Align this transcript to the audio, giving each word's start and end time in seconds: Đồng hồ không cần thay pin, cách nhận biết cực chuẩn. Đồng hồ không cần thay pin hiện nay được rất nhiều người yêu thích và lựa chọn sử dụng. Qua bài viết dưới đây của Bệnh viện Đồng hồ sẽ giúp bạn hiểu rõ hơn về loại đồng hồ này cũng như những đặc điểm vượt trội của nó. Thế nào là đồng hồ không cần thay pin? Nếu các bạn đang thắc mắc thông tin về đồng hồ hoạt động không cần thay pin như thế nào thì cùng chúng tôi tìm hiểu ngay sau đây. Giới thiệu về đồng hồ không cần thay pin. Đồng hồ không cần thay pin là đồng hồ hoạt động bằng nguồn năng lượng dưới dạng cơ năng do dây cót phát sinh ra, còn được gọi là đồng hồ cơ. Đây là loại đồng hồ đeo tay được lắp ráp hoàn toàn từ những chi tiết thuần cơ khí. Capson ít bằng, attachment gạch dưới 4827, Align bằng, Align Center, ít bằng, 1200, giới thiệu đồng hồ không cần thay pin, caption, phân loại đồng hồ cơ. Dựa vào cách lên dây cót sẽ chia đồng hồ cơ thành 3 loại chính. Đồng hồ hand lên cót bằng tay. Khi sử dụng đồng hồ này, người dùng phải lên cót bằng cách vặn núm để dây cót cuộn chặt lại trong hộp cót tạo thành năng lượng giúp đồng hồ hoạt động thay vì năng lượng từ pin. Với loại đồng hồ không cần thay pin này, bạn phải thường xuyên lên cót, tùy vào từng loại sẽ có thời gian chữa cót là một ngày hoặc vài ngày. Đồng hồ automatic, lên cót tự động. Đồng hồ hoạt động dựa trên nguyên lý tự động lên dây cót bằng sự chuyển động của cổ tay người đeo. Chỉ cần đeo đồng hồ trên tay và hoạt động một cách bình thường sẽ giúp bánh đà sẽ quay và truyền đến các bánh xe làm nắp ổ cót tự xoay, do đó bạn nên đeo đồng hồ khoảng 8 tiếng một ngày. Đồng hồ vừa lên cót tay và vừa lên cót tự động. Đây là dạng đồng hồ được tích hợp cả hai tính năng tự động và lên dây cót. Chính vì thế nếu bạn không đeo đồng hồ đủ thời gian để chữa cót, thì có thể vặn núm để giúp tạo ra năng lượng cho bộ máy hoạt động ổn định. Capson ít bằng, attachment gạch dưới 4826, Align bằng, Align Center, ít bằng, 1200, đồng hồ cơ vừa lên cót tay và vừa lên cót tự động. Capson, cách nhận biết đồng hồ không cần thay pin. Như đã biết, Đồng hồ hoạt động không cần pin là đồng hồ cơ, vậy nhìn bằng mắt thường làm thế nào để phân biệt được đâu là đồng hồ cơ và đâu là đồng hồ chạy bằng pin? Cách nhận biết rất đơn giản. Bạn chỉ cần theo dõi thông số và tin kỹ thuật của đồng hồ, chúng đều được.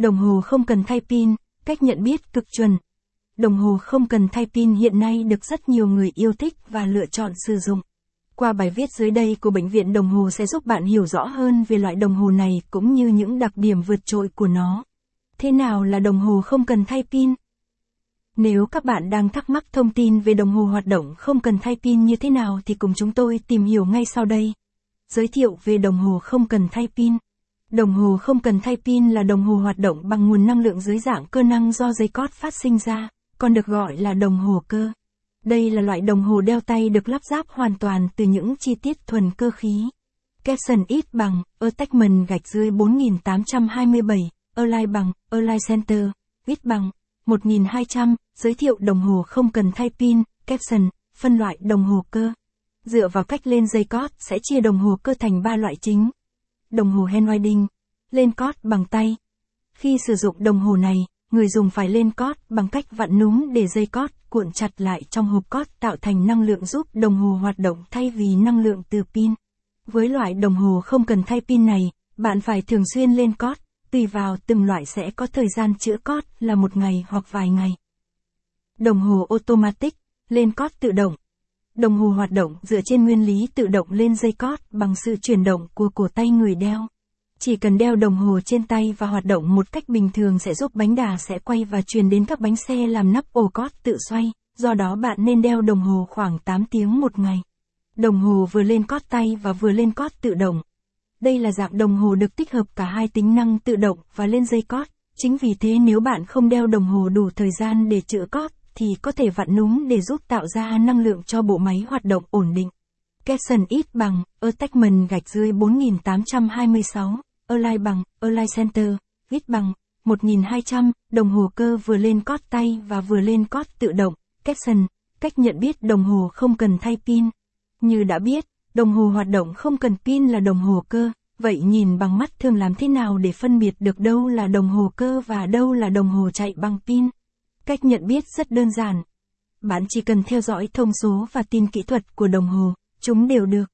Đồng 0.00 0.16
hồ 0.16 0.40
không 0.40 0.64
cần 0.64 0.84
thay 0.84 1.00
pin, 1.00 1.34
cách 1.64 1.82
nhận 1.82 2.02
biết 2.02 2.32
cực 2.32 2.44
chuẩn. 2.52 2.78
Đồng 3.36 3.56
hồ 3.56 3.78
không 3.80 4.08
cần 4.08 4.28
thay 4.28 4.46
pin 4.46 4.74
hiện 4.74 4.98
nay 4.98 5.24
được 5.24 5.44
rất 5.44 5.68
nhiều 5.68 5.86
người 5.86 6.12
yêu 6.14 6.32
thích 6.32 6.54
và 6.68 6.86
lựa 6.86 7.06
chọn 7.06 7.32
sử 7.46 7.58
dụng. 7.58 7.80
Qua 8.36 8.52
bài 8.52 8.70
viết 8.70 8.90
dưới 8.90 9.10
đây 9.10 9.36
của 9.40 9.50
Bệnh 9.50 9.68
viện 9.68 9.92
Đồng 9.92 10.08
hồ 10.08 10.30
sẽ 10.30 10.46
giúp 10.46 10.66
bạn 10.66 10.84
hiểu 10.84 11.06
rõ 11.06 11.24
hơn 11.24 11.64
về 11.68 11.78
loại 11.78 11.94
đồng 11.94 12.14
hồ 12.14 12.30
này 12.30 12.62
cũng 12.70 12.94
như 12.94 13.08
những 13.08 13.38
đặc 13.38 13.52
điểm 13.56 13.82
vượt 13.82 14.00
trội 14.04 14.28
của 14.34 14.46
nó. 14.46 14.84
Thế 15.38 15.52
nào 15.52 15.82
là 15.82 15.98
đồng 15.98 16.18
hồ 16.18 16.40
không 16.40 16.64
cần 16.64 16.84
thay 16.84 17.04
pin? 17.10 17.34
Nếu 18.36 18.66
các 18.66 18.84
bạn 18.84 19.10
đang 19.10 19.28
thắc 19.28 19.50
mắc 19.50 19.64
thông 19.72 19.90
tin 19.90 20.20
về 20.20 20.34
đồng 20.34 20.50
hồ 20.50 20.64
hoạt 20.64 20.86
động 20.86 21.14
không 21.18 21.40
cần 21.40 21.58
thay 21.58 21.76
pin 21.82 22.04
như 22.04 22.16
thế 22.16 22.30
nào 22.30 22.60
thì 22.66 22.74
cùng 22.74 22.94
chúng 22.94 23.12
tôi 23.12 23.40
tìm 23.48 23.64
hiểu 23.64 23.84
ngay 23.84 24.04
sau 24.04 24.24
đây. 24.24 24.52
Giới 25.08 25.28
thiệu 25.28 25.58
về 25.64 25.78
đồng 25.78 25.98
hồ 25.98 26.18
không 26.18 26.48
cần 26.48 26.68
thay 26.72 26.88
pin. 26.96 27.16
Đồng 27.70 27.92
hồ 27.92 28.16
không 28.16 28.40
cần 28.40 28.60
thay 28.60 28.76
pin 28.76 29.10
là 29.10 29.22
đồng 29.22 29.42
hồ 29.42 29.56
hoạt 29.56 29.78
động 29.78 30.08
bằng 30.08 30.28
nguồn 30.28 30.46
năng 30.46 30.60
lượng 30.60 30.80
dưới 30.80 30.98
dạng 30.98 31.26
cơ 31.26 31.42
năng 31.42 31.72
do 31.72 31.92
dây 31.92 32.08
cót 32.08 32.30
phát 32.30 32.54
sinh 32.54 32.78
ra, 32.78 33.08
còn 33.38 33.54
được 33.54 33.66
gọi 33.66 33.96
là 33.96 34.14
đồng 34.14 34.38
hồ 34.38 34.62
cơ. 34.68 34.92
Đây 35.44 35.70
là 35.70 35.82
loại 35.82 36.00
đồng 36.00 36.22
hồ 36.22 36.40
đeo 36.40 36.60
tay 36.60 36.88
được 36.88 37.08
lắp 37.08 37.24
ráp 37.30 37.48
hoàn 37.48 37.78
toàn 37.78 38.08
từ 38.16 38.24
những 38.24 38.54
chi 38.56 38.74
tiết 38.74 39.06
thuần 39.06 39.30
cơ 39.30 39.50
khí. 39.50 39.90
Capson 40.44 40.84
ít 40.88 41.04
bằng, 41.12 41.42
attachment 41.58 42.28
gạch 42.28 42.48
dưới 42.48 42.70
4827, 42.70 44.18
Align 44.56 44.92
bằng, 44.92 45.12
Align 45.30 45.58
Center, 45.68 46.06
ít 46.46 46.64
bằng, 46.64 46.90
1200, 47.26 48.16
giới 48.38 48.54
thiệu 48.54 48.76
đồng 48.80 49.00
hồ 49.00 49.22
không 49.26 49.52
cần 49.52 49.72
thay 49.74 49.90
pin, 49.98 50.22
caption, 50.46 50.88
phân 51.16 51.36
loại 51.36 51.56
đồng 51.60 51.84
hồ 51.84 52.04
cơ. 52.10 52.32
Dựa 52.84 53.08
vào 53.08 53.24
cách 53.24 53.46
lên 53.46 53.66
dây 53.66 53.84
cót 53.84 54.10
sẽ 54.18 54.38
chia 54.42 54.60
đồng 54.60 54.78
hồ 54.78 54.98
cơ 55.02 55.14
thành 55.20 55.42
3 55.42 55.56
loại 55.56 55.74
chính. 55.80 56.10
Đồng 56.70 56.90
hồ 56.90 57.04
hand 57.04 57.28
lên 58.10 58.32
cót 58.32 58.54
bằng 58.62 58.84
tay. 58.84 59.16
Khi 59.74 59.98
sử 60.06 60.14
dụng 60.14 60.36
đồng 60.38 60.60
hồ 60.60 60.76
này, 60.76 60.96
người 61.30 61.48
dùng 61.48 61.70
phải 61.70 61.88
lên 61.88 62.10
cót 62.10 62.36
bằng 62.48 62.68
cách 62.68 62.84
vặn 62.90 63.18
núm 63.18 63.52
để 63.52 63.66
dây 63.66 63.86
cót 63.86 64.10
cuộn 64.30 64.52
chặt 64.52 64.80
lại 64.80 65.02
trong 65.10 65.26
hộp 65.26 65.50
cót 65.50 65.66
tạo 65.80 65.96
thành 65.96 66.26
năng 66.26 66.42
lượng 66.42 66.66
giúp 66.66 66.86
đồng 66.92 67.16
hồ 67.16 67.32
hoạt 67.32 67.58
động 67.58 67.84
thay 67.90 68.10
vì 68.10 68.36
năng 68.36 68.58
lượng 68.58 68.82
từ 68.90 69.02
pin. 69.14 69.34
Với 69.86 70.08
loại 70.08 70.34
đồng 70.34 70.54
hồ 70.54 70.80
không 70.84 71.04
cần 71.04 71.22
thay 71.22 71.40
pin 71.40 71.66
này, 71.66 71.90
bạn 72.16 72.40
phải 72.40 72.62
thường 72.62 72.82
xuyên 72.94 73.12
lên 73.12 73.32
cót, 73.32 73.58
tùy 73.90 74.06
vào 74.06 74.36
từng 74.46 74.64
loại 74.64 74.86
sẽ 74.86 75.10
có 75.10 75.26
thời 75.26 75.46
gian 75.56 75.74
chữa 75.78 75.96
cót 75.96 76.24
là 76.40 76.54
một 76.54 76.76
ngày 76.76 77.04
hoặc 77.08 77.24
vài 77.30 77.50
ngày. 77.50 77.70
Đồng 78.78 79.00
hồ 79.00 79.26
automatic, 79.28 79.94
lên 80.28 80.52
cót 80.52 80.70
tự 80.80 80.92
động. 80.92 81.14
Đồng 81.80 81.98
hồ 81.98 82.08
hoạt 82.08 82.30
động 82.30 82.54
dựa 82.62 82.80
trên 82.84 83.04
nguyên 83.04 83.26
lý 83.26 83.48
tự 83.54 83.66
động 83.66 83.86
lên 83.90 84.14
dây 84.14 84.32
cót 84.32 84.60
bằng 84.70 84.94
sự 84.94 85.16
chuyển 85.22 85.44
động 85.44 85.66
của 85.74 85.88
cổ 85.94 86.08
tay 86.14 86.30
người 86.30 86.54
đeo. 86.54 86.86
Chỉ 87.38 87.56
cần 87.56 87.78
đeo 87.78 87.96
đồng 87.96 88.16
hồ 88.16 88.40
trên 88.40 88.66
tay 88.66 88.94
và 88.98 89.06
hoạt 89.06 89.24
động 89.24 89.54
một 89.54 89.72
cách 89.72 89.88
bình 89.88 90.10
thường 90.14 90.38
sẽ 90.38 90.54
giúp 90.54 90.74
bánh 90.74 90.94
đà 90.94 91.16
sẽ 91.16 91.38
quay 91.38 91.64
và 91.64 91.82
truyền 91.82 92.10
đến 92.10 92.24
các 92.24 92.40
bánh 92.40 92.56
xe 92.56 92.86
làm 92.86 93.12
nắp 93.12 93.32
ổ 93.32 93.48
cót 93.48 93.70
tự 93.82 93.96
xoay, 94.08 94.32
do 94.56 94.74
đó 94.74 94.96
bạn 94.96 95.16
nên 95.20 95.42
đeo 95.42 95.60
đồng 95.60 95.80
hồ 95.80 96.06
khoảng 96.10 96.38
8 96.38 96.64
tiếng 96.64 97.00
một 97.00 97.18
ngày. 97.18 97.42
Đồng 97.96 98.20
hồ 98.20 98.48
vừa 98.52 98.62
lên 98.62 98.86
cót 98.86 99.02
tay 99.08 99.36
và 99.42 99.52
vừa 99.52 99.72
lên 99.72 99.90
cót 99.90 100.12
tự 100.20 100.34
động. 100.34 100.62
Đây 101.20 101.38
là 101.38 101.52
dạng 101.52 101.78
đồng 101.78 101.96
hồ 101.96 102.14
được 102.14 102.36
tích 102.36 102.52
hợp 102.52 102.66
cả 102.76 102.84
hai 102.84 103.08
tính 103.08 103.34
năng 103.34 103.58
tự 103.58 103.76
động 103.76 103.98
và 104.14 104.26
lên 104.26 104.44
dây 104.44 104.62
cót. 104.62 104.86
Chính 105.16 105.36
vì 105.36 105.54
thế 105.60 105.78
nếu 105.78 106.00
bạn 106.00 106.24
không 106.24 106.48
đeo 106.48 106.66
đồng 106.66 106.84
hồ 106.84 107.08
đủ 107.08 107.30
thời 107.36 107.50
gian 107.60 107.88
để 107.88 108.00
chữa 108.00 108.26
cót, 108.30 108.50
thì 108.74 108.86
có 109.02 109.12
thể 109.12 109.30
vặn 109.30 109.56
núm 109.56 109.88
để 109.88 110.00
giúp 110.00 110.20
tạo 110.28 110.46
ra 110.46 110.78
năng 110.78 111.00
lượng 111.00 111.22
cho 111.22 111.42
bộ 111.42 111.58
máy 111.58 111.86
hoạt 111.88 112.04
động 112.04 112.22
ổn 112.30 112.54
định. 112.54 112.68
Capson 113.24 113.64
ít 113.68 113.94
bằng, 113.94 114.22
attachment 114.40 115.08
gạch 115.10 115.28
dưới 115.28 115.52
4826, 115.52 117.16
Align 117.46 117.84
bằng, 117.84 118.02
Align 118.20 118.46
Center, 118.56 118.94
ít 119.30 119.48
bằng, 119.48 119.72
1200, 120.04 120.92
đồng 121.12 121.28
hồ 121.28 121.50
cơ 121.54 121.76
vừa 121.76 121.96
lên 121.96 122.20
cót 122.20 122.40
tay 122.50 122.80
và 122.88 123.00
vừa 123.00 123.20
lên 123.20 123.44
cót 123.44 123.66
tự 123.78 123.92
động. 123.92 124.14
Capson, 124.44 124.86
cách 125.20 125.38
nhận 125.38 125.60
biết 125.60 125.82
đồng 125.82 126.04
hồ 126.04 126.30
không 126.34 126.56
cần 126.56 126.78
thay 126.78 126.96
pin. 127.06 127.24
Như 127.80 128.04
đã 128.04 128.18
biết, 128.18 128.44
Đồng 128.74 128.92
hồ 128.92 129.08
hoạt 129.08 129.28
động 129.28 129.54
không 129.54 129.76
cần 129.76 129.96
pin 130.04 130.28
là 130.28 130.40
đồng 130.40 130.58
hồ 130.58 130.84
cơ, 130.88 131.10
vậy 131.38 131.60
nhìn 131.60 131.98
bằng 131.98 132.18
mắt 132.18 132.38
thường 132.38 132.56
làm 132.56 132.74
thế 132.74 132.88
nào 132.88 133.18
để 133.18 133.32
phân 133.32 133.58
biệt 133.58 133.74
được 133.80 133.98
đâu 133.98 134.28
là 134.28 134.46
đồng 134.46 134.68
hồ 134.68 134.92
cơ 134.96 135.20
và 135.26 135.46
đâu 135.46 135.72
là 135.72 135.88
đồng 135.88 136.08
hồ 136.08 136.30
chạy 136.30 136.54
bằng 136.56 136.78
pin? 136.86 137.08
Cách 137.70 137.84
nhận 137.84 138.06
biết 138.06 138.24
rất 138.28 138.50
đơn 138.50 138.70
giản. 138.70 139.02
Bạn 139.60 139.84
chỉ 139.88 140.00
cần 140.00 140.22
theo 140.22 140.40
dõi 140.40 140.68
thông 140.72 140.92
số 141.02 141.26
và 141.32 141.42
tin 141.42 141.66
kỹ 141.66 141.82
thuật 141.82 142.16
của 142.16 142.28
đồng 142.28 142.46
hồ, 142.46 142.74
chúng 143.00 143.28
đều 143.28 143.46
được. 143.46 143.64